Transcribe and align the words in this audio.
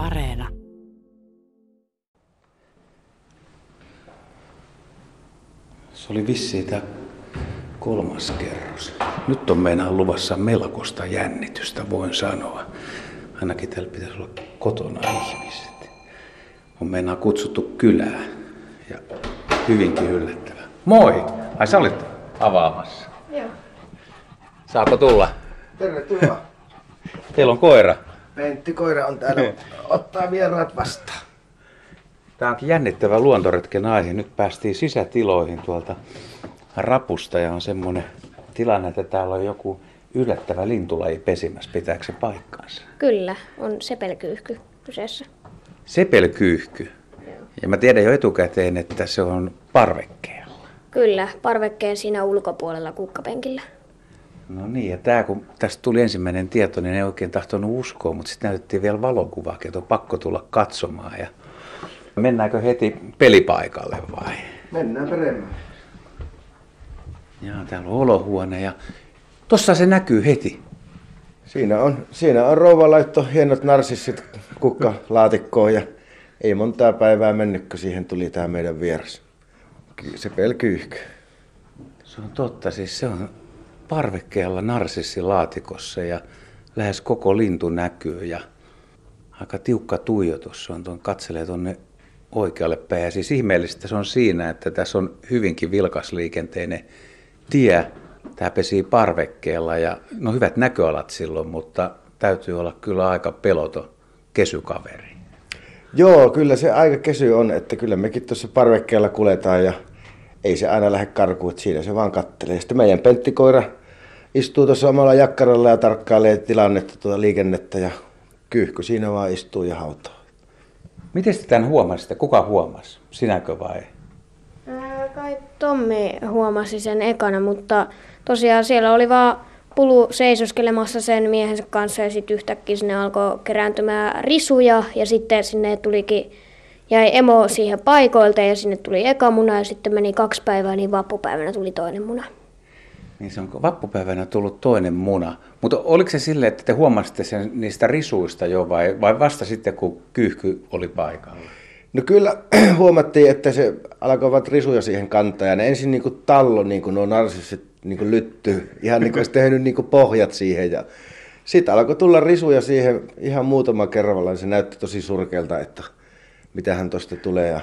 Areena. 0.00 0.48
Se 5.94 6.12
oli 6.12 6.26
vissiin 6.26 6.66
tämä 6.66 6.82
kolmas 7.80 8.30
kerros. 8.30 8.92
Nyt 9.28 9.50
on 9.50 9.58
meinaan 9.58 9.96
luvassa 9.96 10.36
melkoista 10.36 11.06
jännitystä, 11.06 11.90
voin 11.90 12.14
sanoa. 12.14 12.64
Ainakin 13.40 13.68
täällä 13.68 13.90
pitäisi 13.90 14.16
olla 14.16 14.28
kotona 14.58 15.00
ihmiset. 15.10 15.90
On 16.80 16.88
meinaa 16.88 17.16
kutsuttu 17.16 17.62
kylää 17.62 18.20
ja 18.90 18.98
hyvinkin 19.68 20.10
yllättävää. 20.10 20.64
Moi! 20.84 21.24
Ai 21.58 21.66
sä 21.66 21.78
olit 21.78 22.04
avaamassa. 22.40 23.08
Joo. 23.30 23.48
Saako 24.66 24.96
tulla? 24.96 25.28
Tervetuloa. 25.78 26.40
Teillä 27.36 27.52
on 27.52 27.58
koira. 27.58 28.09
Pentti 28.40 28.72
Koira 28.72 29.06
on 29.06 29.18
täällä. 29.18 29.52
Ottaa 29.88 30.30
vieraat 30.30 30.76
vastaan. 30.76 31.20
Tämä 32.38 32.50
onkin 32.50 32.68
jännittävä 32.68 33.20
luontoretken 33.20 33.86
aihe. 33.86 34.12
Nyt 34.12 34.36
päästiin 34.36 34.74
sisätiloihin 34.74 35.62
tuolta 35.62 35.96
rapusta 36.76 37.38
ja 37.38 37.52
on 37.52 37.60
semmoinen 37.60 38.04
tilanne, 38.54 38.88
että 38.88 39.04
täällä 39.04 39.34
on 39.34 39.44
joku 39.44 39.80
yllättävä 40.14 40.68
lintulaji 40.68 41.18
pesimässä. 41.18 41.70
Pitääkö 41.72 42.04
se 42.04 42.12
paikkaansa? 42.12 42.82
Kyllä, 42.98 43.36
on 43.58 43.82
sepelkyyhky 43.82 44.60
kyseessä. 44.84 45.24
Sepelkyyhky. 45.84 46.90
Ja 47.62 47.68
mä 47.68 47.76
tiedän 47.76 48.04
jo 48.04 48.12
etukäteen, 48.12 48.76
että 48.76 49.06
se 49.06 49.22
on 49.22 49.50
parvekkeella. 49.72 50.54
Kyllä, 50.90 51.28
parvekkeen 51.42 51.96
siinä 51.96 52.24
ulkopuolella 52.24 52.92
kukkapenkillä. 52.92 53.62
No 54.50 54.66
niin, 54.66 54.90
ja 54.90 54.98
tää, 54.98 55.22
kun 55.22 55.46
tästä 55.58 55.82
tuli 55.82 56.00
ensimmäinen 56.00 56.48
tieto, 56.48 56.80
niin 56.80 56.94
ei 56.94 57.02
oikein 57.02 57.30
tahtonut 57.30 57.80
uskoa, 57.80 58.12
mutta 58.12 58.30
sitten 58.30 58.48
näytettiin 58.48 58.82
vielä 58.82 59.02
valokuvaa, 59.02 59.58
että 59.64 59.78
on 59.78 59.84
pakko 59.84 60.18
tulla 60.18 60.46
katsomaan. 60.50 61.18
Ja 61.18 61.26
mennäänkö 62.16 62.60
heti 62.60 62.96
pelipaikalle 63.18 63.98
vai? 64.10 64.34
Mennään 64.72 65.08
peremmälle. 65.08 65.54
Jaa, 67.42 67.64
täällä 67.64 67.88
on 67.88 67.94
olohuone 67.94 68.60
ja 68.60 68.72
tossa 69.48 69.74
se 69.74 69.86
näkyy 69.86 70.24
heti. 70.24 70.60
Siinä 71.44 71.82
on, 71.82 72.06
siinä 72.10 72.46
on 72.46 72.58
rouva 72.58 72.90
laitto 72.90 73.22
hienot 73.22 73.64
narsissit 73.64 74.24
kukkalaatikkoon 74.60 75.74
ja 75.74 75.82
ei 76.40 76.54
montaa 76.54 76.92
päivää 76.92 77.32
mennyt, 77.32 77.68
kun 77.68 77.78
siihen 77.78 78.04
tuli 78.04 78.30
tämä 78.30 78.48
meidän 78.48 78.80
vieras. 78.80 79.22
Se 80.14 80.30
pelkyyhky. 80.30 80.96
Se 82.04 82.20
on 82.20 82.30
totta, 82.30 82.70
siis 82.70 82.98
se 82.98 83.06
on 83.06 83.30
parvekkeella 83.90 84.62
narsisilaatikossa 84.62 86.02
ja 86.02 86.20
lähes 86.76 87.00
koko 87.00 87.36
lintu 87.36 87.68
näkyy 87.68 88.24
ja 88.24 88.40
aika 89.40 89.58
tiukka 89.58 89.98
tuijotus 89.98 90.70
on, 90.70 90.84
tuon 90.84 90.98
katselee 90.98 91.46
tuonne 91.46 91.76
oikealle 92.32 92.76
päin. 92.76 93.04
Ja 93.04 93.10
siis 93.10 93.30
ihmeellistä 93.30 93.88
se 93.88 93.94
on 93.94 94.04
siinä, 94.04 94.50
että 94.50 94.70
tässä 94.70 94.98
on 94.98 95.14
hyvinkin 95.30 95.70
vilkasliikenteinen 95.70 96.84
tie. 97.50 97.90
Tämä 98.36 98.50
pesii 98.50 98.82
parvekkeella 98.82 99.78
ja 99.78 99.98
no 100.18 100.32
hyvät 100.32 100.56
näköalat 100.56 101.10
silloin, 101.10 101.48
mutta 101.48 101.90
täytyy 102.18 102.60
olla 102.60 102.76
kyllä 102.80 103.08
aika 103.08 103.32
peloton 103.32 103.90
kesykaveri. 104.34 105.10
Joo, 105.94 106.30
kyllä 106.30 106.56
se 106.56 106.70
aika 106.70 106.96
kesy 106.96 107.32
on, 107.32 107.50
että 107.50 107.76
kyllä 107.76 107.96
mekin 107.96 108.22
tuossa 108.22 108.48
parvekkeella 108.48 109.08
kuljetaan 109.08 109.64
ja 109.64 109.72
ei 110.44 110.56
se 110.56 110.68
aina 110.68 110.92
lähde 110.92 111.06
karkuun, 111.06 111.50
että 111.50 111.62
siinä 111.62 111.82
se 111.82 111.94
vaan 111.94 112.12
kattelee. 112.12 112.60
Sitten 112.60 112.76
meidän 112.76 112.98
penttikoira 112.98 113.62
istuu 114.34 114.66
tuossa 114.66 114.88
omalla 114.88 115.14
jakkaralla 115.14 115.70
ja 115.70 115.76
tarkkailee 115.76 116.36
tilannetta, 116.36 116.94
tuota 117.00 117.20
liikennettä 117.20 117.78
ja 117.78 117.90
kyyhky 118.50 118.82
siinä 118.82 119.12
vaan 119.12 119.32
istuu 119.32 119.62
ja 119.62 119.74
hautaa. 119.74 120.20
Miten 121.12 121.34
te 121.34 121.42
tämän 121.42 121.68
huomasitte? 121.68 122.14
Kuka 122.14 122.42
huomasi? 122.42 122.98
Sinäkö 123.10 123.58
vai? 123.58 123.80
Ää, 124.66 125.08
kai 125.08 125.36
Tommi 125.58 126.18
huomasi 126.28 126.80
sen 126.80 127.02
ekana, 127.02 127.40
mutta 127.40 127.86
tosiaan 128.24 128.64
siellä 128.64 128.92
oli 128.92 129.08
vaan 129.08 129.40
pulu 129.74 130.08
seisoskelemassa 130.10 131.00
sen 131.00 131.30
miehensä 131.30 131.64
kanssa 131.70 132.02
ja 132.02 132.10
sitten 132.10 132.34
yhtäkkiä 132.34 132.76
sinne 132.76 132.94
alkoi 132.94 133.38
kerääntymään 133.44 134.24
risuja 134.24 134.82
ja 134.94 135.06
sitten 135.06 135.44
sinne 135.44 135.76
tulikin, 135.76 136.32
jäi 136.90 137.10
emo 137.12 137.48
siihen 137.48 137.80
paikoilta 137.80 138.40
ja 138.40 138.56
sinne 138.56 138.76
tuli 138.76 139.06
eka 139.06 139.30
muna 139.30 139.58
ja 139.58 139.64
sitten 139.64 139.94
meni 139.94 140.12
kaksi 140.12 140.42
päivää, 140.44 140.76
niin 140.76 140.90
vappupäivänä 140.90 141.52
tuli 141.52 141.72
toinen 141.72 142.02
muna. 142.02 142.24
Niin 143.20 143.30
se 143.30 143.40
on 143.40 143.62
vappupäivänä 143.62 144.26
tullut 144.26 144.60
toinen 144.60 144.94
muna. 144.94 145.36
Mutta 145.60 145.78
oliko 145.78 146.10
se 146.10 146.18
sille, 146.18 146.46
että 146.46 146.64
te 146.64 146.72
huomasitte 146.72 147.24
sen 147.24 147.50
niistä 147.54 147.86
risuista 147.86 148.46
jo 148.46 148.68
vai, 148.68 149.00
vai 149.00 149.18
vasta 149.18 149.44
sitten, 149.44 149.74
kun 149.74 150.02
kyyhky 150.12 150.64
oli 150.70 150.88
paikalla? 150.88 151.40
No 151.92 152.02
kyllä 152.06 152.36
huomattiin, 152.78 153.30
että 153.30 153.52
se 153.52 153.74
alkoivat 154.00 154.48
risuja 154.48 154.82
siihen 154.82 155.08
kantaa 155.08 155.48
ja 155.48 155.56
ne 155.56 155.68
ensin 155.68 155.90
niin 155.90 156.02
kuin 156.02 156.22
tallo, 156.26 156.62
niin 156.62 156.82
kuin 156.82 156.94
nuo 156.94 157.06
narsissit 157.06 157.64
niin 157.84 157.98
kuin 157.98 158.10
lytty, 158.10 158.70
ihan 158.82 159.00
niin 159.00 159.12
kuin 159.12 159.20
olisi 159.20 159.30
tehnyt 159.30 159.62
niin 159.62 159.74
kuin 159.74 159.86
pohjat 159.86 160.32
siihen. 160.32 160.72
Ja 160.72 160.84
sitten 161.44 161.74
alkoi 161.74 161.96
tulla 161.96 162.20
risuja 162.20 162.60
siihen 162.60 163.00
ihan 163.18 163.46
muutama 163.46 163.86
kerralla, 163.86 164.36
se 164.36 164.46
näytti 164.46 164.78
tosi 164.78 165.02
surkealta, 165.02 165.58
että 165.58 165.82
mitähän 166.54 166.90
tosta 166.90 167.16
tulee. 167.16 167.48
Ja 167.48 167.60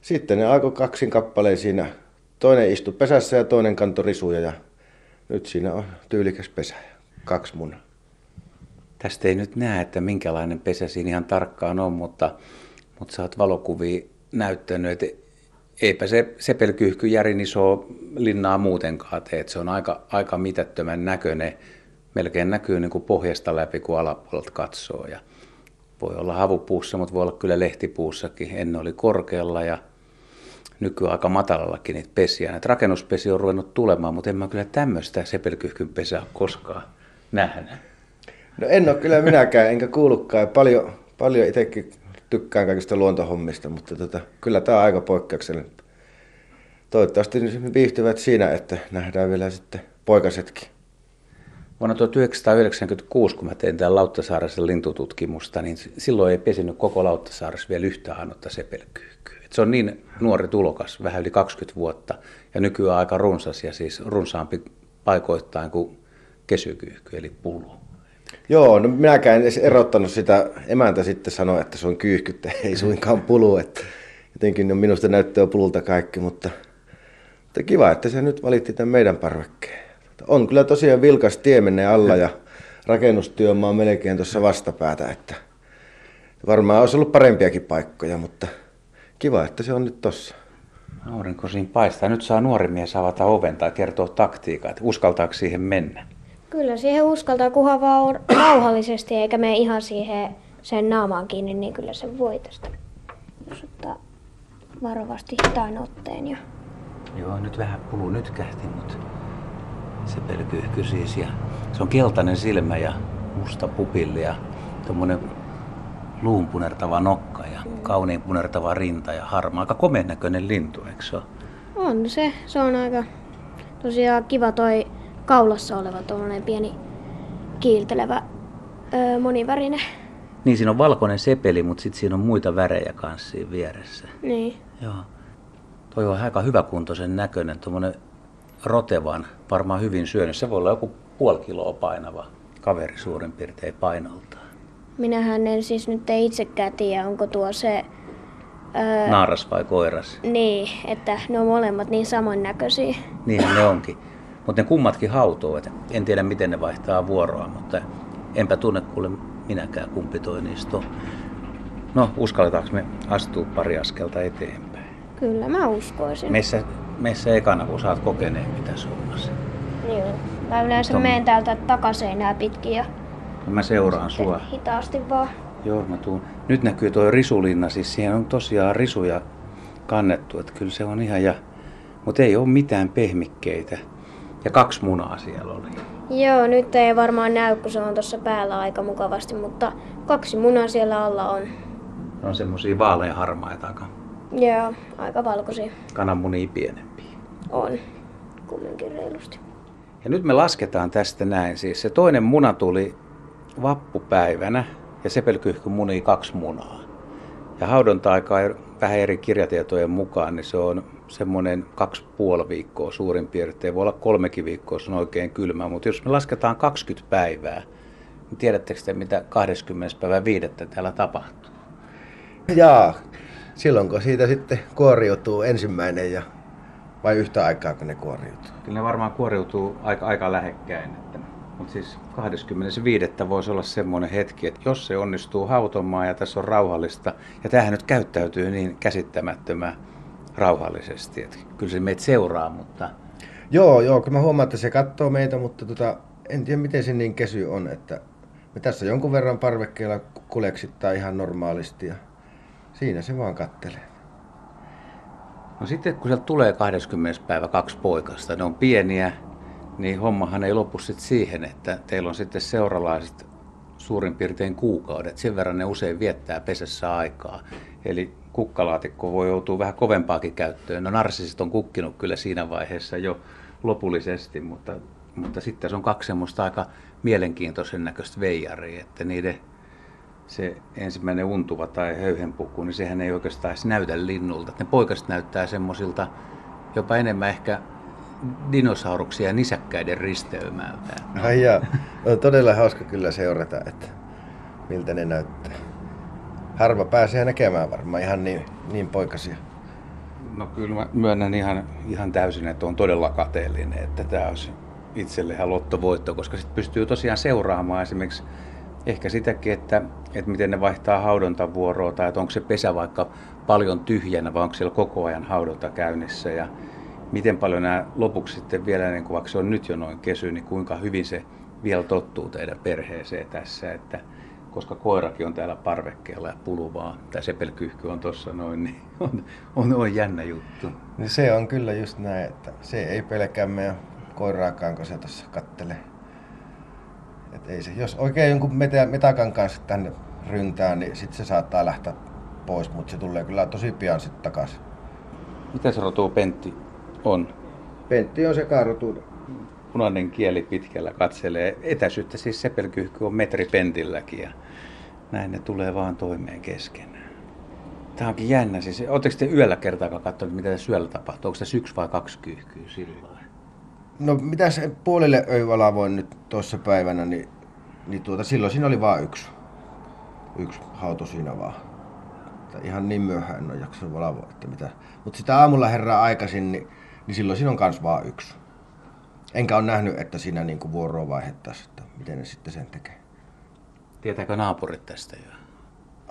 sitten 0.00 0.38
ne 0.38 0.44
alkoi 0.44 0.72
kaksin 0.72 1.10
kappaleen 1.10 1.56
siinä, 1.56 1.86
toinen 2.44 2.72
istui 2.72 2.94
pesässä 2.94 3.36
ja 3.36 3.44
toinen 3.44 3.76
kantoi 3.76 4.04
risuja 4.04 4.40
ja 4.40 4.52
nyt 5.28 5.46
siinä 5.46 5.72
on 5.72 5.84
tyylikäs 6.08 6.48
pesä 6.48 6.74
kaksi 7.24 7.56
munaa. 7.56 7.80
Tästä 8.98 9.28
ei 9.28 9.34
nyt 9.34 9.56
näe, 9.56 9.82
että 9.82 10.00
minkälainen 10.00 10.60
pesä 10.60 10.88
siinä 10.88 11.10
ihan 11.10 11.24
tarkkaan 11.24 11.78
on, 11.78 11.92
mutta, 11.92 12.34
mutta 12.98 13.14
sä 13.14 13.22
oot 13.22 13.38
valokuvia 13.38 14.02
näyttänyt, 14.32 15.02
että 15.02 15.16
eipä 15.82 16.06
se 16.06 16.34
sepelkyyhky 16.38 17.06
järin 17.06 17.40
iso 17.40 17.86
linnaa 18.16 18.58
muutenkaan 18.58 19.22
tee, 19.22 19.40
että 19.40 19.52
se 19.52 19.58
on 19.58 19.68
aika, 19.68 20.06
aika 20.08 20.38
mitättömän 20.38 21.04
näköinen. 21.04 21.58
Melkein 22.14 22.50
näkyy 22.50 22.80
niin 22.80 22.90
kuin 22.90 23.04
pohjasta 23.04 23.56
läpi, 23.56 23.80
kun 23.80 23.98
alapuolelta 23.98 24.50
katsoo. 24.50 25.06
Ja 25.06 25.20
voi 26.00 26.16
olla 26.16 26.34
havupuussa, 26.34 26.98
mutta 26.98 27.14
voi 27.14 27.22
olla 27.22 27.32
kyllä 27.32 27.58
lehtipuussakin. 27.58 28.50
Ennen 28.54 28.80
oli 28.80 28.92
korkealla 28.92 29.62
ja 29.62 29.78
nykyään 30.80 31.12
aika 31.12 31.28
matalallakin 31.28 31.94
niitä 31.94 32.08
pesiä. 32.14 32.50
Näitä 32.50 32.68
rakennuspesiä 32.68 33.34
on 33.34 33.40
ruvennut 33.40 33.74
tulemaan, 33.74 34.14
mutta 34.14 34.30
en 34.30 34.36
mä 34.36 34.48
kyllä 34.48 34.64
tämmöistä 34.64 35.24
sepelkyyhkyn 35.24 35.88
pesää 35.88 36.22
koskaan 36.32 36.82
nähnyt. 37.32 37.70
No 38.60 38.68
en 38.68 38.88
ole 38.88 38.98
kyllä 38.98 39.22
minäkään, 39.22 39.70
enkä 39.70 39.86
kuullutkaan. 39.86 40.48
Paljon, 40.48 40.92
paljon 41.18 41.48
itsekin 41.48 41.90
tykkään 42.30 42.66
kaikista 42.66 42.96
luontohommista, 42.96 43.68
mutta 43.68 43.96
tota, 43.96 44.20
kyllä 44.40 44.60
tämä 44.60 44.78
on 44.78 44.84
aika 44.84 45.00
poikkeuksellinen. 45.00 45.70
Toivottavasti 46.90 47.40
ne 47.40 47.74
viihtyvät 47.74 48.18
siinä, 48.18 48.50
että 48.50 48.78
nähdään 48.90 49.30
vielä 49.30 49.50
sitten 49.50 49.80
poikasetkin. 50.04 50.68
Vuonna 51.80 51.94
1996, 51.94 53.36
kun 53.36 53.48
mä 53.48 53.54
tein 53.54 53.76
tämän 53.76 53.94
Lauttasaaressa 53.94 54.66
lintututkimusta, 54.66 55.62
niin 55.62 55.76
silloin 55.98 56.32
ei 56.32 56.38
pesinyt 56.38 56.78
koko 56.78 57.04
Lauttasaaressa 57.04 57.68
vielä 57.68 57.86
yhtään 57.86 58.18
ainutta 58.18 58.50
sepelkyyhkyä. 58.50 59.33
Se 59.54 59.62
on 59.62 59.70
niin 59.70 60.04
nuori 60.20 60.48
tulokas, 60.48 61.02
vähän 61.02 61.22
yli 61.22 61.30
20 61.30 61.80
vuotta, 61.80 62.14
ja 62.54 62.60
nykyään 62.60 62.98
aika 62.98 63.18
runsas 63.18 63.64
ja 63.64 63.72
siis 63.72 64.06
runsaampi 64.06 64.64
paikoittain 65.04 65.70
kuin 65.70 65.98
kesykyyhky, 66.46 67.16
eli 67.16 67.32
pulu. 67.42 67.72
Joo, 68.48 68.78
no 68.78 68.88
minäkään 68.88 69.36
en 69.36 69.42
edes 69.42 69.58
erottanut 69.58 70.10
sitä. 70.10 70.50
Emäntä 70.66 71.02
sitten 71.02 71.32
sanoi, 71.32 71.60
että 71.60 71.78
se 71.78 71.86
on 71.86 71.96
kyyhkyttä, 71.96 72.50
ei 72.64 72.76
suinkaan 72.76 73.20
pulu. 73.20 73.56
Että 73.56 73.80
jotenkin 74.34 74.68
no 74.68 74.74
minusta 74.74 75.08
näyttää 75.08 75.46
pululta 75.46 75.82
kaikki, 75.82 76.20
mutta, 76.20 76.50
mutta 77.44 77.62
kiva, 77.62 77.90
että 77.90 78.08
se 78.08 78.22
nyt 78.22 78.42
valitti 78.42 78.72
tämän 78.72 78.88
meidän 78.88 79.16
parvekkeen. 79.16 79.84
On 80.26 80.46
kyllä 80.46 80.64
tosiaan 80.64 81.02
vilkas 81.02 81.36
tie 81.36 81.60
menee 81.60 81.86
alla 81.86 82.16
ja 82.16 82.28
rakennustyömaa 82.86 83.70
on 83.70 83.76
melkein 83.76 84.16
tuossa 84.16 84.42
vastapäätä, 84.42 85.08
että 85.08 85.34
varmaan 86.46 86.80
olisi 86.80 86.96
ollut 86.96 87.12
parempiakin 87.12 87.62
paikkoja, 87.62 88.16
mutta 88.16 88.46
kiva, 89.18 89.44
että 89.44 89.62
se 89.62 89.72
on 89.72 89.84
nyt 89.84 90.00
tossa. 90.00 90.34
Aurinko 91.12 91.48
siinä 91.48 91.68
paistaa. 91.72 92.08
Nyt 92.08 92.22
saa 92.22 92.40
nuori 92.40 92.68
mies 92.68 92.96
avata 92.96 93.24
oven 93.24 93.56
tai 93.56 93.70
kertoa 93.70 94.08
taktiikaa, 94.08 94.70
että 94.70 94.84
uskaltaako 94.84 95.32
siihen 95.32 95.60
mennä. 95.60 96.06
Kyllä 96.50 96.76
siihen 96.76 97.04
uskaltaa, 97.04 97.50
kunhan 97.50 97.80
vaan 97.80 98.02
on 98.02 98.20
rauhallisesti 98.38 99.14
eikä 99.14 99.38
mene 99.38 99.56
ihan 99.56 99.82
siihen 99.82 100.36
sen 100.62 100.90
naamaan 100.90 101.28
kiinni, 101.28 101.54
niin 101.54 101.72
kyllä 101.72 101.92
se 101.92 102.18
voi 102.18 102.38
tästä. 102.38 102.68
Jos 103.48 103.64
ottaa 103.64 103.96
varovasti 104.82 105.36
hitaan 105.46 105.78
otteen 105.78 106.26
ja 106.26 106.36
Joo, 107.16 107.40
nyt 107.40 107.58
vähän 107.58 107.80
pulu 107.80 108.10
nyt 108.10 108.30
kähti, 108.30 108.66
mutta 108.66 108.94
se 110.06 110.20
pelkyyhky 110.20 110.84
siis. 110.84 111.16
Ja 111.16 111.26
se 111.72 111.82
on 111.82 111.88
keltainen 111.88 112.36
silmä 112.36 112.76
ja 112.76 112.92
musta 113.36 113.68
pupilli 113.68 114.22
ja 114.22 114.34
tuommoinen 114.86 115.18
luun 116.22 116.46
punertava 116.46 117.00
nokka 117.00 117.46
ja 117.46 117.60
kauniin 117.84 118.22
punertava 118.22 118.74
rinta 118.74 119.12
ja 119.12 119.24
harmaa. 119.24 119.62
Aika 119.62 119.74
komeen 119.74 120.06
näköinen 120.06 120.48
lintu, 120.48 120.80
eikö 120.84 121.02
se 121.02 121.16
ole? 121.16 121.24
on 121.76 122.08
se. 122.08 122.32
Se 122.46 122.60
on 122.60 122.76
aika 122.76 123.04
tosiaan 123.82 124.24
kiva 124.24 124.52
toi 124.52 124.86
kaulassa 125.26 125.76
oleva 125.76 126.02
tuollainen 126.02 126.42
pieni 126.42 126.74
kiiltelevä 127.60 128.22
öö, 128.94 129.18
monivärinen 129.20 129.80
Niin, 130.44 130.56
siinä 130.56 130.70
on 130.70 130.78
valkoinen 130.78 131.18
sepeli, 131.18 131.62
mutta 131.62 131.82
sitten 131.82 132.00
siinä 132.00 132.14
on 132.14 132.20
muita 132.20 132.54
värejä 132.54 132.92
kanssa 132.92 133.30
siinä 133.30 133.50
vieressä. 133.50 134.08
Niin. 134.22 134.56
Joo. 134.80 134.94
Toi 135.90 136.06
on 136.06 136.20
aika 136.20 136.40
hyväkuntoisen 136.40 137.16
näköinen, 137.16 137.58
tuommoinen 137.58 137.94
rotevan, 138.64 139.26
varmaan 139.50 139.80
hyvin 139.80 140.06
syönyt. 140.06 140.36
Se 140.36 140.50
voi 140.50 140.58
olla 140.58 140.70
joku 140.70 140.90
puoli 141.18 141.38
kiloa 141.38 141.72
painava 141.72 142.26
kaveri 142.60 142.98
suurin 142.98 143.32
piirtein 143.32 143.74
painoltaan. 143.74 144.43
Minähän 144.98 145.46
en 145.46 145.62
siis 145.62 145.88
nyt 145.88 146.10
ei 146.10 146.26
itsekään 146.26 146.72
tiedä, 146.72 147.08
onko 147.08 147.26
tuo 147.26 147.52
se... 147.52 147.84
Öö, 148.76 149.10
Naaras 149.10 149.50
vai 149.50 149.64
koiras? 149.64 150.18
Niin, 150.22 150.68
että 150.86 151.18
ne 151.28 151.40
on 151.40 151.46
molemmat 151.46 151.90
niin 151.90 152.06
samannäköisiä. 152.06 152.94
Niinhän 153.26 153.54
ne 153.54 153.62
onkin. 153.62 153.98
Mutta 154.46 154.62
ne 154.62 154.68
kummatkin 154.68 155.10
hautoo. 155.10 155.56
Et 155.56 155.70
en 155.90 156.04
tiedä, 156.04 156.22
miten 156.22 156.50
ne 156.50 156.60
vaihtaa 156.60 157.06
vuoroa, 157.06 157.48
mutta 157.48 157.80
enpä 158.34 158.56
tunne 158.56 158.80
kuule 158.80 159.10
minäkään 159.48 159.90
kumpi 159.90 160.18
toi 160.18 160.42
niistä 160.42 160.76
on. 160.76 160.84
No, 161.94 162.10
uskalletaanko 162.16 162.68
me 162.72 162.84
astua 163.08 163.46
pari 163.54 163.78
askelta 163.78 164.22
eteenpäin? 164.22 164.84
Kyllä 165.20 165.48
mä 165.48 165.68
uskoisin. 165.68 166.32
Meissä, 166.32 166.62
meissä 166.98 167.34
ekana, 167.34 167.66
kun 167.66 167.80
saat 167.80 167.98
kokeneen 167.98 168.50
mitä 168.50 168.76
suunnassa. 168.76 169.32
Joo. 169.88 170.08
Mä 170.48 170.62
yleensä 170.62 170.92
Tom... 170.92 171.02
menen 171.02 171.24
täältä 171.24 171.56
takaseinää 171.56 172.34
pitkin 172.34 172.72
ja... 172.72 172.84
Mä 173.46 173.62
seuraan 173.62 174.10
sua. 174.10 174.40
Hitaasti 174.52 175.08
vaan. 175.08 175.28
Joo, 175.64 175.84
mä 175.88 175.96
tuun. 175.96 176.22
Nyt 176.48 176.62
näkyy 176.62 176.90
tuo 176.90 177.10
risulinna, 177.10 177.68
siis 177.68 177.94
siihen 177.94 178.14
on 178.14 178.24
tosiaan 178.24 178.76
risuja 178.76 179.20
kannettu, 179.86 180.38
että 180.38 180.52
kyllä 180.52 180.70
se 180.70 180.84
on 180.84 181.02
ihan 181.02 181.22
ja... 181.22 181.34
Mutta 182.04 182.22
ei 182.22 182.36
ole 182.36 182.48
mitään 182.48 182.88
pehmikkeitä. 182.88 183.78
Ja 184.44 184.50
kaksi 184.50 184.84
munaa 184.84 185.18
siellä 185.18 185.52
oli. 185.52 185.68
Joo, 186.10 186.46
nyt 186.46 186.74
ei 186.74 186.96
varmaan 186.96 187.34
näy, 187.34 187.56
kun 187.56 187.70
se 187.70 187.80
on 187.80 187.94
tuossa 187.94 188.18
päällä 188.18 188.58
aika 188.58 188.82
mukavasti, 188.82 189.34
mutta 189.34 189.72
kaksi 190.06 190.36
munaa 190.36 190.68
siellä 190.68 191.04
alla 191.04 191.28
on. 191.28 191.42
Ne 192.22 192.28
on 192.28 192.34
semmosia 192.34 192.78
vaaleanharmaita 192.78 193.66
aika. 193.66 193.86
Joo, 194.32 194.72
aika 194.98 195.24
valkoisia. 195.24 195.72
Kananmunia 195.94 196.48
pienempiä. 196.54 197.04
On, 197.50 197.70
kumminkin 198.46 198.92
reilusti. 198.92 199.40
Ja 200.04 200.10
nyt 200.10 200.22
me 200.24 200.32
lasketaan 200.32 200.90
tästä 200.90 201.24
näin. 201.24 201.58
Siis 201.58 201.82
se 201.82 201.90
toinen 201.90 202.22
muna 202.22 202.52
tuli 202.52 202.94
vappupäivänä 203.62 204.64
ja 205.04 205.10
sepelkyhky 205.10 205.68
munii 205.68 206.00
kaksi 206.00 206.36
munaa. 206.36 206.80
Ja 207.60 207.66
haudonta-aika 207.66 208.34
vähän 208.80 208.98
eri 208.98 209.16
kirjatietojen 209.16 209.90
mukaan, 209.90 210.36
niin 210.36 210.44
se 210.44 210.56
on 210.56 210.84
semmoinen 211.08 211.66
kaksi 211.74 212.04
puoli 212.16 212.48
viikkoa 212.48 212.92
suurin 212.92 213.26
piirtein. 213.26 213.74
Voi 213.74 213.82
olla 213.82 213.92
kolmekin 213.92 214.44
viikkoa, 214.44 214.78
se 214.78 214.90
on 214.90 214.98
oikein 214.98 215.30
kylmä, 215.30 215.68
mutta 215.68 215.88
jos 215.88 216.04
me 216.04 216.10
lasketaan 216.10 216.56
20 216.56 217.10
päivää, 217.10 217.62
niin 218.30 218.38
tiedättekö 218.38 218.80
te, 218.84 218.92
mitä 218.92 219.24
20. 219.28 219.96
päivä 220.00 220.24
viidettä 220.24 220.66
täällä 220.66 220.92
tapahtuu? 220.92 221.50
Jaa, 222.56 222.94
silloin 223.54 223.88
kun 223.88 224.02
siitä 224.02 224.26
sitten 224.26 224.58
kuoriutuu 224.74 225.42
ensimmäinen 225.42 226.12
ja 226.12 226.22
vai 227.04 227.16
yhtä 227.16 227.46
aikaa 227.46 227.74
kun 227.74 227.86
ne 227.86 227.94
kuoriutuu? 227.94 228.50
Kyllä 228.64 228.78
ne 228.78 228.84
varmaan 228.84 229.12
kuoriutuu 229.12 229.76
aika, 229.82 230.06
aika 230.06 230.32
lähekkäin. 230.32 230.90
Että, 230.90 231.18
mutta 231.58 231.72
siis 231.72 231.98
25. 232.16 233.12
voisi 233.28 233.50
olla 233.50 233.62
semmoinen 233.62 234.10
hetki, 234.10 234.46
että 234.46 234.60
jos 234.64 234.86
se 234.86 234.96
onnistuu 234.96 235.46
hautomaan 235.46 236.06
ja 236.06 236.14
tässä 236.14 236.40
on 236.40 236.44
rauhallista, 236.44 237.14
ja 237.44 237.50
tämähän 237.50 237.72
nyt 237.72 237.82
käyttäytyy 237.82 238.50
niin 238.50 238.76
käsittämättömän 238.80 239.76
rauhallisesti, 240.36 241.22
että 241.22 241.36
kyllä 241.58 241.72
se 241.72 241.80
meitä 241.80 242.02
seuraa, 242.02 242.50
mutta... 242.50 242.90
Joo, 243.50 243.80
joo, 243.80 244.00
kyllä 244.00 244.18
mä 244.18 244.22
huomaan, 244.22 244.44
että 244.44 244.56
se 244.56 244.70
katsoo 244.70 245.10
meitä, 245.10 245.38
mutta 245.38 245.66
tota, 245.66 245.96
en 246.28 246.44
tiedä 246.44 246.62
miten 246.62 246.84
se 246.84 246.92
niin 246.92 247.14
kesy 247.14 247.44
on, 247.44 247.68
että 247.68 248.00
me 248.54 248.60
tässä 248.60 248.86
jonkun 248.86 249.12
verran 249.12 249.38
parvekkeella 249.38 250.00
kuleksittaa 250.28 250.92
ihan 250.92 251.18
normaalisti 251.18 251.86
ja 251.86 251.94
siinä 252.72 253.02
se 253.02 253.18
vaan 253.18 253.34
kattelee. 253.34 253.82
No 255.60 255.66
sitten 255.66 255.94
kun 255.94 256.08
sieltä 256.08 256.24
tulee 256.24 256.52
20. 256.52 257.20
päivä 257.26 257.48
kaksi 257.48 257.78
poikasta, 257.82 258.36
ne 258.36 258.44
on 258.44 258.54
pieniä, 258.54 259.12
niin 259.78 260.00
hommahan 260.00 260.44
ei 260.44 260.54
lopu 260.54 260.78
sitten 260.78 261.04
siihen, 261.04 261.44
että 261.44 261.78
teillä 261.86 262.08
on 262.08 262.14
sitten 262.14 262.40
seuralaiset 262.40 263.26
suurin 263.78 264.14
piirtein 264.14 264.54
kuukaudet. 264.54 265.18
Sen 265.18 265.36
verran 265.36 265.58
ne 265.58 265.64
usein 265.64 265.98
viettää 265.98 266.40
pesässä 266.40 266.96
aikaa. 266.96 267.40
Eli 267.84 268.14
kukkalaatikko 268.32 269.12
voi 269.12 269.28
joutua 269.28 269.58
vähän 269.58 269.74
kovempaakin 269.74 270.32
käyttöön. 270.32 270.84
No 270.84 270.90
narsisit 270.90 271.40
on 271.40 271.50
kukkinut 271.50 271.96
kyllä 271.96 272.16
siinä 272.16 272.50
vaiheessa 272.50 272.96
jo 272.96 273.20
lopullisesti, 273.62 274.40
mutta, 274.40 274.72
mutta 275.16 275.40
sitten 275.40 275.70
se 275.70 275.76
on 275.76 275.82
kaksi 275.82 276.06
semmoista 276.06 276.44
aika 276.44 276.66
mielenkiintoisen 277.02 277.84
näköistä 277.84 278.20
veijaria, 278.20 278.80
että 278.80 279.04
niiden 279.04 279.38
se 280.26 280.56
ensimmäinen 280.76 281.24
untuva 281.24 281.66
tai 281.66 282.00
höyhenpuku, 282.00 282.64
niin 282.64 282.74
sehän 282.74 283.00
ei 283.00 283.12
oikeastaan 283.12 283.52
edes 283.52 283.64
näytä 283.64 284.06
linnulta. 284.06 284.52
Ne 284.58 284.64
poikaset 284.64 285.08
näyttää 285.08 285.46
semmoisilta 285.46 286.06
jopa 286.74 286.96
enemmän 286.96 287.28
ehkä 287.28 287.60
dinosauruksia 288.52 289.32
nisäkkäiden 289.32 289.98
risteymältä. 289.98 290.94
Ai 291.22 291.42
ja, 291.42 291.60
on 292.06 292.18
todella 292.18 292.54
hauska 292.54 292.84
kyllä 292.84 293.10
seurata, 293.10 293.56
että 293.66 293.86
miltä 294.68 294.94
ne 294.94 295.04
näyttää. 295.04 295.52
Harva 296.56 296.84
pääsee 296.84 297.24
näkemään 297.24 297.70
varmaan 297.70 298.02
ihan 298.02 298.24
niin, 298.24 298.44
niin 298.72 298.88
poikasia. 298.88 299.36
No 300.36 300.46
kyllä 300.46 300.74
mä 300.74 300.86
myönnän 300.92 301.34
ihan, 301.34 301.64
ihan 301.88 302.12
täysin, 302.12 302.48
että 302.48 302.66
on 302.66 302.76
todella 302.76 303.10
kateellinen, 303.10 303.78
että 303.78 304.04
tämä 304.04 304.28
olisi 304.28 304.52
itselle 304.94 305.34
ihan 305.34 305.50
lottovoitto, 305.50 306.14
koska 306.14 306.36
sitten 306.36 306.54
pystyy 306.54 306.86
tosiaan 306.86 307.18
seuraamaan 307.18 307.82
esimerkiksi 307.82 308.22
ehkä 308.86 309.08
sitäkin, 309.08 309.52
että, 309.52 309.82
että 310.14 310.30
miten 310.30 310.50
ne 310.50 310.60
vaihtaa 310.60 311.00
haudontavuoroa 311.00 311.92
tai 311.92 312.08
että 312.08 312.20
onko 312.20 312.30
se 312.30 312.40
pesä 312.40 312.74
vaikka 312.74 313.08
paljon 313.46 313.80
tyhjänä 313.80 314.34
vai 314.34 314.42
onko 314.42 314.54
siellä 314.54 314.74
koko 314.74 315.04
ajan 315.04 315.24
haudonta 315.24 315.70
käynnissä 315.70 316.30
ja 316.30 316.48
miten 317.12 317.36
paljon 317.36 317.62
nämä 317.62 317.86
lopuksi 317.96 318.34
sitten 318.34 318.66
vielä, 318.66 318.90
niin 318.90 319.04
kuin 319.04 319.14
vaikka 319.14 319.30
se 319.30 319.38
on 319.38 319.50
nyt 319.50 319.68
jo 319.68 319.76
noin 319.76 319.98
kesy, 319.98 320.32
niin 320.32 320.44
kuinka 320.44 320.76
hyvin 320.76 321.04
se 321.04 321.24
vielä 321.62 321.82
tottuu 321.82 322.28
teidän 322.28 322.58
perheeseen 322.62 323.26
tässä, 323.26 323.72
että 323.72 324.00
koska 324.50 324.74
koirakin 324.74 325.26
on 325.26 325.34
täällä 325.34 325.56
parvekkeella 325.56 326.28
ja 326.28 326.34
puluvaa, 326.44 326.96
tai 327.12 327.22
sepelkyhky 327.22 327.88
on 327.88 328.00
tuossa 328.00 328.32
noin, 328.32 328.64
niin 328.64 328.76
on, 329.00 329.24
on, 329.56 329.74
on 329.74 329.94
jännä 329.94 330.22
juttu. 330.22 330.68
No 330.98 331.08
se 331.08 331.32
on 331.32 331.48
kyllä 331.48 331.72
just 331.72 331.98
näin, 331.98 332.24
että 332.24 332.52
se 332.60 332.82
ei 332.82 333.02
pelkää 333.02 333.46
meidän 333.46 333.76
koiraakaan, 334.14 334.74
kun 334.74 334.86
se 334.86 334.98
tuossa 334.98 335.26
kattelee. 335.30 335.80
Et 337.32 337.48
ei 337.48 337.62
se, 337.62 337.72
jos 337.76 337.94
oikein 337.94 338.30
jonkun 338.30 338.56
metä, 338.56 338.86
metakan 338.86 339.32
kanssa 339.32 339.62
tänne 339.66 339.92
ryntää, 340.30 340.74
niin 340.74 340.96
sitten 340.96 341.16
se 341.16 341.24
saattaa 341.24 341.64
lähteä 341.64 341.92
pois, 342.46 342.72
mutta 342.72 342.90
se 342.90 342.96
tulee 342.96 343.24
kyllä 343.24 343.46
tosi 343.46 343.72
pian 343.72 344.00
sitten 344.00 344.22
takaisin. 344.22 344.60
Mitä 345.52 345.72
se 345.72 345.80
rotu 345.80 346.08
Pentti 346.08 346.54
on? 347.06 347.28
Pentti 347.88 348.26
on 348.26 348.34
sekarotu. 348.34 348.98
Punainen 349.72 350.10
kieli 350.10 350.42
pitkällä 350.42 350.92
katselee. 350.92 351.58
Etäisyyttä 351.62 352.18
siis 352.18 352.40
sepelkyhky 352.40 353.04
on 353.04 353.14
metri 353.14 353.44
pentilläkin 353.44 354.18
ja 354.18 354.30
näin 355.12 355.32
ne 355.32 355.38
tulee 355.38 355.74
vaan 355.74 355.96
toimeen 355.96 356.40
keskenään. 356.40 357.10
Tämä 357.96 358.08
onkin 358.08 358.28
jännä. 358.28 358.60
Siis, 358.60 358.84
Oletteko 358.88 359.14
te 359.18 359.26
yöllä 359.26 359.56
kertaakaan 359.56 360.02
katsonut, 360.02 360.34
mitä 360.34 360.50
tässä 360.50 360.72
yöllä 360.72 360.88
tapahtuu? 360.88 361.28
Onko 361.28 361.38
tässä 361.38 361.56
yksi 361.56 361.76
vai 361.76 361.88
kaksi 361.88 362.18
kyyhkyä 362.18 362.62
sillä 362.66 363.14
No 363.98 364.14
mitä 364.14 364.50
se 364.50 364.70
puolelle 364.84 365.24
öivalavoin 365.30 365.96
nyt 365.96 366.16
tuossa 366.28 366.58
päivänä, 366.58 367.04
niin, 367.04 367.28
niin 367.86 368.02
tuota, 368.02 368.24
silloin 368.24 368.52
siinä 368.52 368.66
oli 368.66 368.80
vain 368.80 369.04
yksi. 369.04 369.28
Yksi 370.38 370.60
hauto 370.72 371.06
siinä 371.06 371.38
vaan. 371.38 371.54
Että 372.44 372.58
ihan 372.68 372.88
niin 372.88 373.02
myöhään 373.02 373.44
en 373.44 373.50
ole 373.50 373.60
jaksanut 373.60 373.94
valvoa, 373.94 374.28
että 374.30 374.48
mitä. 374.48 374.70
Mutta 375.04 375.16
sitä 375.16 375.38
aamulla 375.38 375.68
herraa 375.68 376.02
aikaisin, 376.02 376.52
niin, 376.52 376.68
niin 377.06 377.14
silloin 377.14 377.36
siinä 377.36 377.50
on 377.50 377.56
kans 377.56 377.82
vaan 377.82 378.06
yksi. 378.06 378.34
Enkä 379.34 379.56
ole 379.56 379.66
nähnyt, 379.66 379.98
että 379.98 380.18
siinä 380.18 380.44
niinku 380.44 380.72
vuoroa 380.72 381.08
vaihettaisiin, 381.08 381.68
että 381.68 381.82
miten 381.98 382.18
ne 382.18 382.24
sitten 382.24 382.52
sen 382.52 382.66
tekee. 382.66 382.98
Tietääkö 384.00 384.36
naapurit 384.36 384.86
tästä 384.86 385.16
jo? 385.16 385.32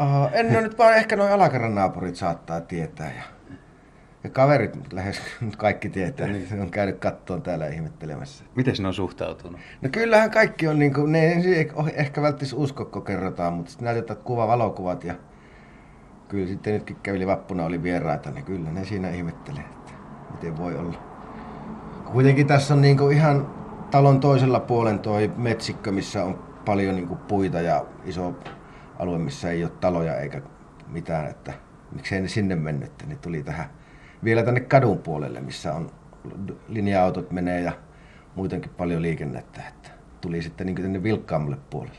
Uh, 0.05 0.29
en 0.33 0.51
ole 0.51 0.61
nyt 0.61 0.77
vaan 0.77 0.95
ehkä 0.95 1.15
noin 1.15 1.31
alakerran 1.31 1.75
naapurit 1.75 2.15
saattaa 2.15 2.61
tietää. 2.61 3.11
Ja 3.15 3.23
ja 4.23 4.29
kaverit 4.29 4.93
lähes 4.93 5.21
kaikki 5.57 5.89
tietää, 5.89 6.27
niin 6.27 6.47
se 6.47 6.61
on 6.61 6.71
käynyt 6.71 6.99
kattoon 6.99 7.41
täällä 7.41 7.67
ihmettelemässä. 7.67 8.45
Miten 8.55 8.75
ne 8.79 8.87
on 8.87 8.93
suhtautunut? 8.93 9.59
No 9.81 9.89
kyllähän 9.91 10.31
kaikki 10.31 10.67
on, 10.67 10.79
niin 10.79 10.93
kuin, 10.93 11.11
ne 11.11 11.31
ei 11.31 11.71
ehkä 11.93 12.21
välttis 12.21 12.53
usko, 12.53 12.85
kun 12.85 13.03
kerrotaan, 13.03 13.53
mutta 13.53 13.71
sitten 13.71 13.85
näytetään 13.85 14.19
kuva 14.19 14.47
valokuvat 14.47 15.03
ja 15.03 15.15
kyllä 16.27 16.47
sitten 16.47 16.73
nytkin 16.73 16.97
käveli 17.03 17.27
vappuna 17.27 17.65
oli 17.65 17.83
vieraita, 17.83 18.31
niin 18.31 18.45
kyllä 18.45 18.71
ne 18.71 18.85
siinä 18.85 19.09
ihmettelee, 19.09 19.63
miten 20.33 20.57
voi 20.57 20.77
olla. 20.77 20.97
Kuitenkin 22.11 22.47
tässä 22.47 22.73
on 22.73 22.81
niin 22.81 22.97
kuin 22.97 23.17
ihan 23.17 23.47
talon 23.91 24.19
toisella 24.19 24.59
puolen 24.59 24.99
toi 24.99 25.31
metsikkö, 25.37 25.91
missä 25.91 26.23
on 26.23 26.39
paljon 26.65 26.95
niin 26.95 27.07
kuin 27.07 27.19
puita 27.19 27.61
ja 27.61 27.85
iso 28.05 28.35
alue, 28.99 29.17
missä 29.17 29.51
ei 29.51 29.63
ole 29.63 29.71
taloja 29.79 30.15
eikä 30.15 30.41
mitään, 30.87 31.29
että 31.29 31.53
miksei 31.91 32.21
ne 32.21 32.27
sinne 32.27 32.55
mennyt, 32.55 32.91
niin 33.07 33.19
tuli 33.19 33.43
tähän 33.43 33.69
vielä 34.23 34.43
tänne 34.43 34.59
kadun 34.59 34.97
puolelle, 34.97 35.41
missä 35.41 35.73
on 35.73 35.91
linja-autot 36.67 37.31
menee 37.31 37.61
ja 37.61 37.71
muutenkin 38.35 38.71
paljon 38.77 39.01
liikennettä. 39.01 39.61
Että 39.67 39.89
tuli 40.21 40.41
sitten 40.41 40.67
niin 40.67 40.75
tänne 40.75 41.03
vilkkaammalle 41.03 41.57
puolelle. 41.69 41.97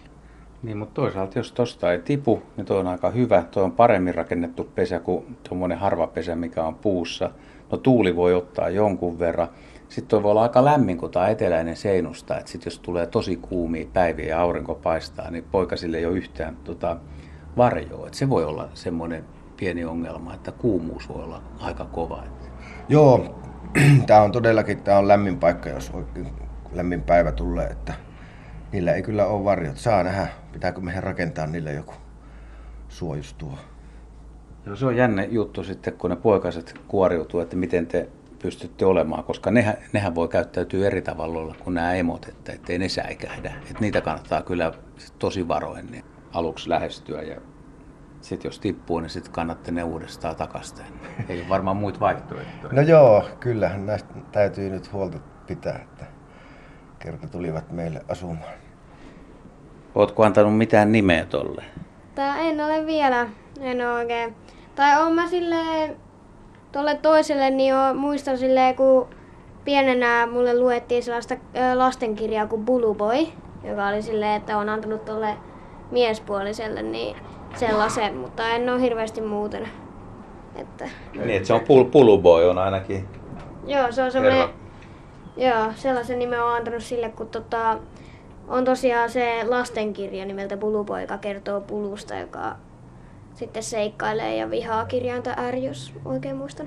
Niin, 0.62 0.76
mutta 0.76 0.94
toisaalta 0.94 1.38
jos 1.38 1.52
tosta 1.52 1.92
ei 1.92 1.98
tipu, 1.98 2.42
niin 2.56 2.66
toi 2.66 2.80
on 2.80 2.86
aika 2.86 3.10
hyvä. 3.10 3.44
Toi 3.50 3.62
on 3.62 3.72
paremmin 3.72 4.14
rakennettu 4.14 4.64
pesä 4.74 5.00
kuin 5.00 5.36
tuommoinen 5.48 5.78
harva 5.78 6.06
pesä, 6.06 6.36
mikä 6.36 6.64
on 6.64 6.74
puussa. 6.74 7.30
No 7.74 7.78
tuuli 7.78 8.16
voi 8.16 8.34
ottaa 8.34 8.68
jonkun 8.68 9.18
verran. 9.18 9.48
Sitten 9.88 10.22
voi 10.22 10.30
olla 10.30 10.42
aika 10.42 10.64
lämmin, 10.64 10.98
kun 10.98 11.10
tämä 11.10 11.28
eteläinen 11.28 11.76
seinusta. 11.76 12.38
Että 12.38 12.50
sitten 12.50 12.70
jos 12.70 12.78
tulee 12.78 13.06
tosi 13.06 13.36
kuumia 13.36 13.86
päiviä 13.92 14.26
ja 14.26 14.40
aurinko 14.40 14.74
paistaa, 14.74 15.30
niin 15.30 15.44
poikasille 15.50 15.96
ei 15.96 16.06
ole 16.06 16.16
yhtään 16.16 16.56
tota, 16.56 16.96
varjoa. 17.56 18.06
Et 18.06 18.14
se 18.14 18.30
voi 18.30 18.44
olla 18.44 18.68
semmoinen 18.74 19.24
pieni 19.56 19.84
ongelma, 19.84 20.34
että 20.34 20.52
kuumuus 20.52 21.08
voi 21.08 21.22
olla 21.22 21.42
aika 21.60 21.84
kova. 21.84 22.24
Joo, 22.88 23.40
tämä 24.06 24.20
on 24.20 24.32
todellakin 24.32 24.82
tämä 24.82 24.98
on 24.98 25.08
lämmin 25.08 25.38
paikka, 25.38 25.68
jos 25.68 25.90
oikein 25.90 26.28
lämmin 26.72 27.02
päivä 27.02 27.32
tulee, 27.32 27.66
että 27.66 27.94
niillä 28.72 28.92
ei 28.92 29.02
kyllä 29.02 29.26
ole 29.26 29.44
varjot. 29.44 29.76
Saa 29.76 30.02
nähdä, 30.02 30.28
pitääkö 30.52 30.80
meidän 30.80 31.02
rakentaa 31.02 31.46
niille 31.46 31.72
joku 31.72 31.94
suojustuo. 32.88 33.58
Joo, 34.66 34.76
se 34.76 34.87
on 34.87 34.97
jännä 34.97 35.25
juttu 35.25 35.64
sitten, 35.64 35.92
kun 35.92 36.11
ne 36.11 36.16
poikaset 36.16 36.75
kuoriutuu, 36.88 37.40
että 37.40 37.56
miten 37.56 37.87
te 37.87 38.09
pystytte 38.42 38.87
olemaan, 38.87 39.25
koska 39.25 39.50
nehän, 39.50 39.76
nehän 39.92 40.14
voi 40.14 40.28
käyttäytyä 40.28 40.87
eri 40.87 41.02
tavalla 41.02 41.54
kuin 41.64 41.75
nämä 41.75 41.94
emot, 41.94 42.28
että 42.28 42.52
ettei 42.52 42.78
ne 42.78 42.88
säikähdä. 42.88 43.52
Että 43.71 43.80
niitä 43.80 44.00
kannattaa 44.00 44.42
kyllä 44.42 44.73
tosi 45.18 45.49
varoen 45.49 45.87
niin 45.87 46.04
aluksi 46.33 46.71
lähestyä 46.71 47.23
ja 47.23 47.40
sitten 48.21 48.49
jos 48.49 48.59
tippuu, 48.59 49.00
niin 49.00 49.11
sitten 49.11 49.33
kannatte 49.33 49.71
ne 49.71 49.83
uudestaan 49.83 50.37
takaisin. 50.37 50.85
Ei 51.28 51.44
varmaan 51.49 51.76
muita 51.76 52.00
vaihtoehtoja. 52.00 52.73
No 52.73 52.83
joo, 52.83 53.25
kyllähän 53.40 53.87
näistä 53.87 54.14
täytyy 54.33 54.71
nyt 54.71 54.92
huolta 54.92 55.18
pitää, 55.47 55.80
että 55.83 56.04
kerta 56.99 57.28
tulivat 57.28 57.73
meille 57.73 58.04
asumaan. 58.09 58.54
Ootko 59.94 60.25
antanut 60.25 60.59
mitään 60.59 60.92
nimeä 60.92 61.25
tolle? 61.25 61.64
Tää 62.14 62.38
en 62.38 62.61
ole 62.61 62.87
vielä, 62.87 63.28
en 63.61 63.80
ole 63.80 63.92
oikein. 63.92 64.35
Tai 64.74 65.02
on 65.02 65.12
mä 65.12 65.28
silleen, 65.28 65.96
tolle 66.72 66.94
toiselle, 66.94 67.50
niin 67.50 67.74
on, 67.74 67.96
muistan 67.96 68.38
silleen, 68.38 68.76
kun 68.76 69.08
pienenä 69.64 70.28
mulle 70.32 70.58
luettiin 70.58 71.02
sellaista 71.02 71.36
lastenkirjaa 71.74 72.46
kuin 72.46 72.64
Bulu 72.64 72.94
Boy, 72.94 73.26
joka 73.64 73.88
oli 73.88 74.02
silleen, 74.02 74.36
että 74.36 74.58
on 74.58 74.68
antanut 74.68 75.04
tolle 75.04 75.36
miespuoliselle 75.90 76.82
niin 76.82 77.16
sellaisen, 77.54 78.16
mutta 78.16 78.48
en 78.48 78.68
ole 78.68 78.80
hirveästi 78.80 79.20
muuten. 79.20 79.68
Että... 80.56 80.88
Niin, 81.14 81.30
että 81.30 81.46
se 81.46 81.54
on 81.54 81.60
pul, 81.60 81.84
Puluboy 81.84 82.50
on 82.50 82.58
ainakin. 82.58 83.08
Joo, 83.66 83.92
se 83.92 84.02
on 84.02 84.12
semmoinen... 84.12 84.48
Joo, 85.36 85.72
sellaisen 85.74 86.18
nimen 86.18 86.42
on 86.42 86.56
antanut 86.56 86.82
sille, 86.82 87.08
kun 87.08 87.28
tota, 87.28 87.78
on 88.48 88.64
tosiaan 88.64 89.10
se 89.10 89.44
lastenkirja 89.48 90.24
nimeltä 90.24 90.56
Puluboy, 90.56 91.00
joka 91.00 91.18
kertoo 91.18 91.60
pulusta, 91.60 92.14
joka 92.14 92.56
sitten 93.34 93.62
seikkailee 93.62 94.36
ja 94.36 94.50
vihaa 94.50 94.84
kirjainta 94.84 95.50
R, 95.50 95.56
jos 95.56 95.92
oikein 96.04 96.36
muistan. 96.36 96.66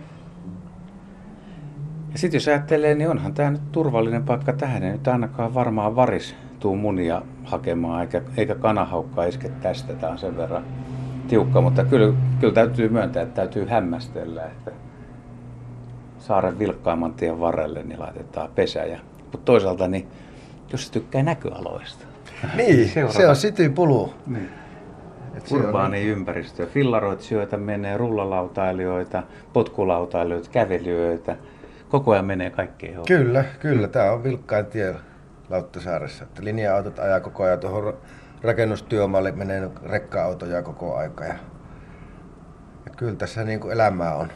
Ja 2.12 2.17
sitten 2.17 2.36
jos 2.38 2.47
ajattelee, 2.47 2.95
niin 2.95 3.09
onhan 3.09 3.33
tämä 3.33 3.51
nyt 3.51 3.71
turvallinen 3.71 4.24
paikka 4.24 4.53
tähän. 4.53 4.83
Ei 4.83 4.91
nyt 4.91 5.07
ainakaan 5.07 5.53
varmaan 5.53 5.95
varis 5.95 6.36
tuu 6.59 6.75
munia 6.75 7.21
hakemaan, 7.43 8.01
eikä, 8.01 8.21
eikä 8.38 8.55
kanahaukkaa 8.55 9.25
iske 9.25 9.50
tästä. 9.50 9.93
Tämä 9.93 10.12
on 10.12 10.17
sen 10.17 10.38
verran 10.38 10.65
tiukka, 11.27 11.62
mutta 11.62 11.86
kyllä, 11.86 12.13
kyllä 12.39 12.53
täytyy 12.53 12.89
myöntää, 12.89 13.24
että 13.24 13.36
täytyy 13.36 13.65
hämmästellä, 13.65 14.45
että 14.45 14.71
saaren 16.19 16.59
vilkkaimman 16.59 17.13
tien 17.13 17.39
varrelle 17.39 17.83
niin 17.83 18.00
laitetaan 18.00 18.50
pesä. 18.55 18.79
Ja, 18.79 19.00
mutta 19.21 19.45
toisaalta, 19.45 19.88
niin, 19.88 20.07
jos 20.71 20.86
se 20.88 20.91
tykkää 20.91 21.24
näköaloista. 21.24 22.05
Niin, 22.55 22.89
se 23.09 23.27
on 23.27 23.36
city 23.36 23.69
pulu. 23.69 24.13
Niin. 24.27 24.50
Urbaani 25.51 26.08
ympäristö. 26.08 26.67
Fillaroitsijoita 26.67 27.58
menee, 27.58 27.98
rullalautailijoita, 27.98 29.24
potkulautailijoita, 29.53 30.50
kävelijöitä. 30.50 31.38
Koko 31.89 32.12
ajan 32.12 32.25
menee 32.25 32.50
kaikkeen. 32.50 33.00
Kyllä, 33.08 33.46
kyllä. 33.60 33.88
Tämä 33.88 34.12
on 34.12 34.24
vilkkain 34.24 34.65
tie 34.65 34.96
Lauttasaaressa. 35.50 36.24
Että 36.24 36.44
linja-autot 36.44 37.00
ajaa 37.00 37.20
koko 37.20 37.44
ajan 37.44 37.60
tuohon 37.60 37.94
rakennustyömaalle 38.41 39.32
menee 39.32 39.70
rekka-autoja 39.86 40.62
koko 40.62 40.96
aika. 40.96 41.25
Ja, 41.25 41.36
ja 42.86 42.91
kyllä 42.98 43.15
tässä 43.15 43.44
niin 43.44 43.60
kuin 43.60 43.74
elämää 43.74 44.15
on. 44.15 44.32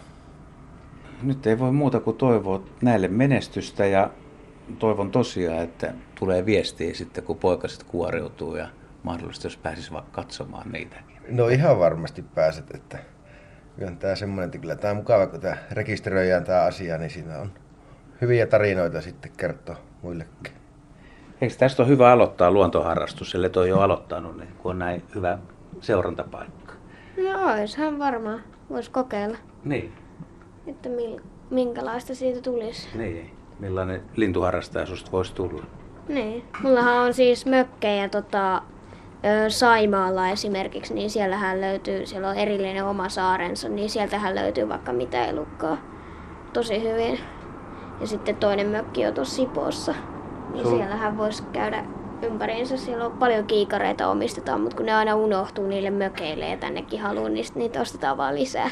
Nyt 1.23 1.47
ei 1.47 1.59
voi 1.59 1.71
muuta 1.71 1.99
kuin 1.99 2.17
toivoa 2.17 2.63
näille 2.81 3.07
menestystä 3.07 3.85
ja 3.85 4.09
toivon 4.79 5.11
tosiaan, 5.11 5.63
että 5.63 5.93
tulee 6.19 6.45
viestiä 6.45 6.93
sitten, 6.93 7.23
kun 7.23 7.37
poikaset 7.37 7.83
kuoriutuu 7.83 8.55
ja 8.55 8.67
mahdollisesti 9.03 9.45
jos 9.47 9.57
pääsis 9.57 9.91
vaikka 9.91 10.11
katsomaan 10.11 10.71
niitäkin. 10.71 11.17
No 11.29 11.47
ihan 11.47 11.79
varmasti 11.79 12.21
pääset, 12.21 12.75
että 12.75 12.97
kyllä 13.75 13.91
tämä 13.91 14.15
semmoinen, 14.15 14.45
että 14.45 14.57
kyllä 14.57 14.75
tämä 14.75 14.91
on 14.91 14.97
mukava, 14.97 15.27
kun 15.27 15.39
tämä 15.39 15.57
rekisteröidään 15.71 16.43
tämä 16.43 16.61
asia, 16.61 16.97
niin 16.97 17.09
siinä 17.09 17.37
on 17.37 17.51
hyviä 18.21 18.47
tarinoita 18.47 19.01
sitten 19.01 19.31
kertoa 19.37 19.77
muillekin. 20.01 20.53
Eikö 21.41 21.55
tästä 21.55 21.83
ole 21.83 21.89
hyvä 21.89 22.11
aloittaa 22.11 22.51
luontoharrastus, 22.51 23.31
sille 23.31 23.49
toi 23.49 23.69
jo 23.69 23.79
aloittanut, 23.79 24.37
niin 24.37 24.49
kun 24.57 24.71
on 24.71 24.79
näin 24.79 25.03
hyvä 25.15 25.37
seurantapaikka? 25.79 26.73
No 27.17 27.53
oishan 27.53 27.99
varmaan. 27.99 28.43
Voisi 28.69 28.91
kokeilla. 28.91 29.37
Niin. 29.63 29.93
Että 30.67 30.89
minkälaista 31.49 32.15
siitä 32.15 32.41
tulisi. 32.41 32.97
Niin. 32.97 33.37
Millainen 33.59 34.01
lintuharrastaja 34.15 34.85
susta 34.85 35.11
voisi 35.11 35.33
tulla? 35.33 35.65
Niin. 36.07 36.43
Mullahan 36.63 36.93
on 36.93 37.13
siis 37.13 37.45
mökkejä 37.45 38.09
tota, 38.09 38.61
Saimaalla 39.47 40.29
esimerkiksi, 40.29 40.93
niin 40.93 41.09
siellähän 41.09 41.61
löytyy, 41.61 42.05
siellä 42.05 42.29
on 42.29 42.35
erillinen 42.35 42.85
oma 42.85 43.09
saarensa, 43.09 43.69
niin 43.69 43.89
sieltähän 43.89 44.35
löytyy 44.35 44.69
vaikka 44.69 44.93
mitä 44.93 45.25
elukkaa 45.25 45.77
tosi 46.53 46.83
hyvin. 46.83 47.19
Ja 47.99 48.07
sitten 48.07 48.35
toinen 48.35 48.67
mökki 48.67 49.05
on 49.05 49.13
tuossa 49.13 49.35
Sipoossa, 49.35 49.95
niin 50.53 50.63
Sul... 50.63 50.77
siellähän 50.77 51.17
voisi 51.17 51.43
käydä 51.53 51.83
ympäriinsä. 52.21 52.77
Siellä 52.77 53.05
on 53.05 53.11
paljon 53.11 53.45
kiikareita 53.45 54.07
omistetaan, 54.07 54.61
mutta 54.61 54.77
kun 54.77 54.85
ne 54.85 54.93
aina 54.93 55.15
unohtuu 55.15 55.67
niille 55.67 55.89
mökeille 55.89 56.49
ja 56.49 56.57
tännekin 56.57 57.01
haluan, 57.01 57.33
niin 57.33 57.45
niitä 57.55 57.81
ostetaan 57.81 58.17
vaan 58.17 58.35
lisää. 58.35 58.69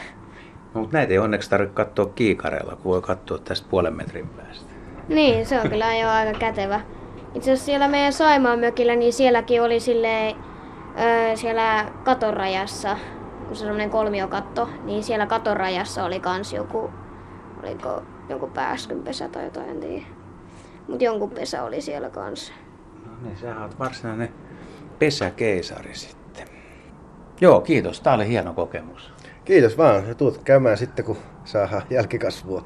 No, 0.73 0.81
mutta 0.81 0.97
näitä 0.97 1.13
ei 1.13 1.19
onneksi 1.19 1.49
tarvitse 1.49 1.75
katsoa 1.75 2.05
kiikareilla, 2.05 2.75
kun 2.75 2.91
voi 2.91 3.01
katsoa 3.01 3.37
tästä 3.37 3.67
puolen 3.69 3.95
metrin 3.95 4.27
päästä. 4.27 4.73
Niin, 5.07 5.45
se 5.45 5.61
on 5.61 5.69
kyllä 5.69 5.95
jo 5.95 6.09
aika 6.09 6.39
kätevä. 6.39 6.81
Itse 7.33 7.51
asiassa 7.51 7.65
siellä 7.65 7.87
meidän 7.87 8.13
Saimaan 8.13 8.59
mökillä, 8.59 8.95
niin 8.95 9.13
sielläkin 9.13 9.61
oli 9.61 9.79
silleen, 9.79 10.35
öö, 10.99 11.35
siellä 11.35 11.85
katorajassa, 12.03 12.97
kun 13.47 13.47
se 13.47 13.49
on 13.51 13.55
semmoinen 13.55 13.89
kolmiokatto, 13.89 14.69
niin 14.83 15.03
siellä 15.03 15.27
katorajassa 15.27 16.03
oli 16.03 16.19
kans 16.19 16.53
joku, 16.53 16.89
oliko 17.63 18.03
joku 18.29 18.47
pääskynpesä 18.47 19.29
tai 19.29 19.43
jotain, 19.43 19.69
en 19.69 19.79
tiedä. 19.79 20.05
Mutta 20.87 21.03
jonkun 21.03 21.31
pesä 21.31 21.63
oli 21.63 21.81
siellä 21.81 22.09
kanssa. 22.09 22.53
No 23.05 23.11
niin, 23.21 23.37
sä 23.37 23.61
oot 23.61 23.79
varsinainen 23.79 24.29
pesäkeisari 24.99 25.95
sitten. 25.95 26.47
Joo, 27.41 27.61
kiitos. 27.61 28.01
Tää 28.01 28.13
oli 28.13 28.27
hieno 28.27 28.53
kokemus. 28.53 29.13
Kiitos 29.45 29.77
vaan. 29.77 30.07
Ja 30.07 30.15
tuut 30.15 30.37
käymään 30.43 30.77
sitten, 30.77 31.05
kun 31.05 31.17
saadaan 31.43 31.81
jälkikasvua. 31.89 32.63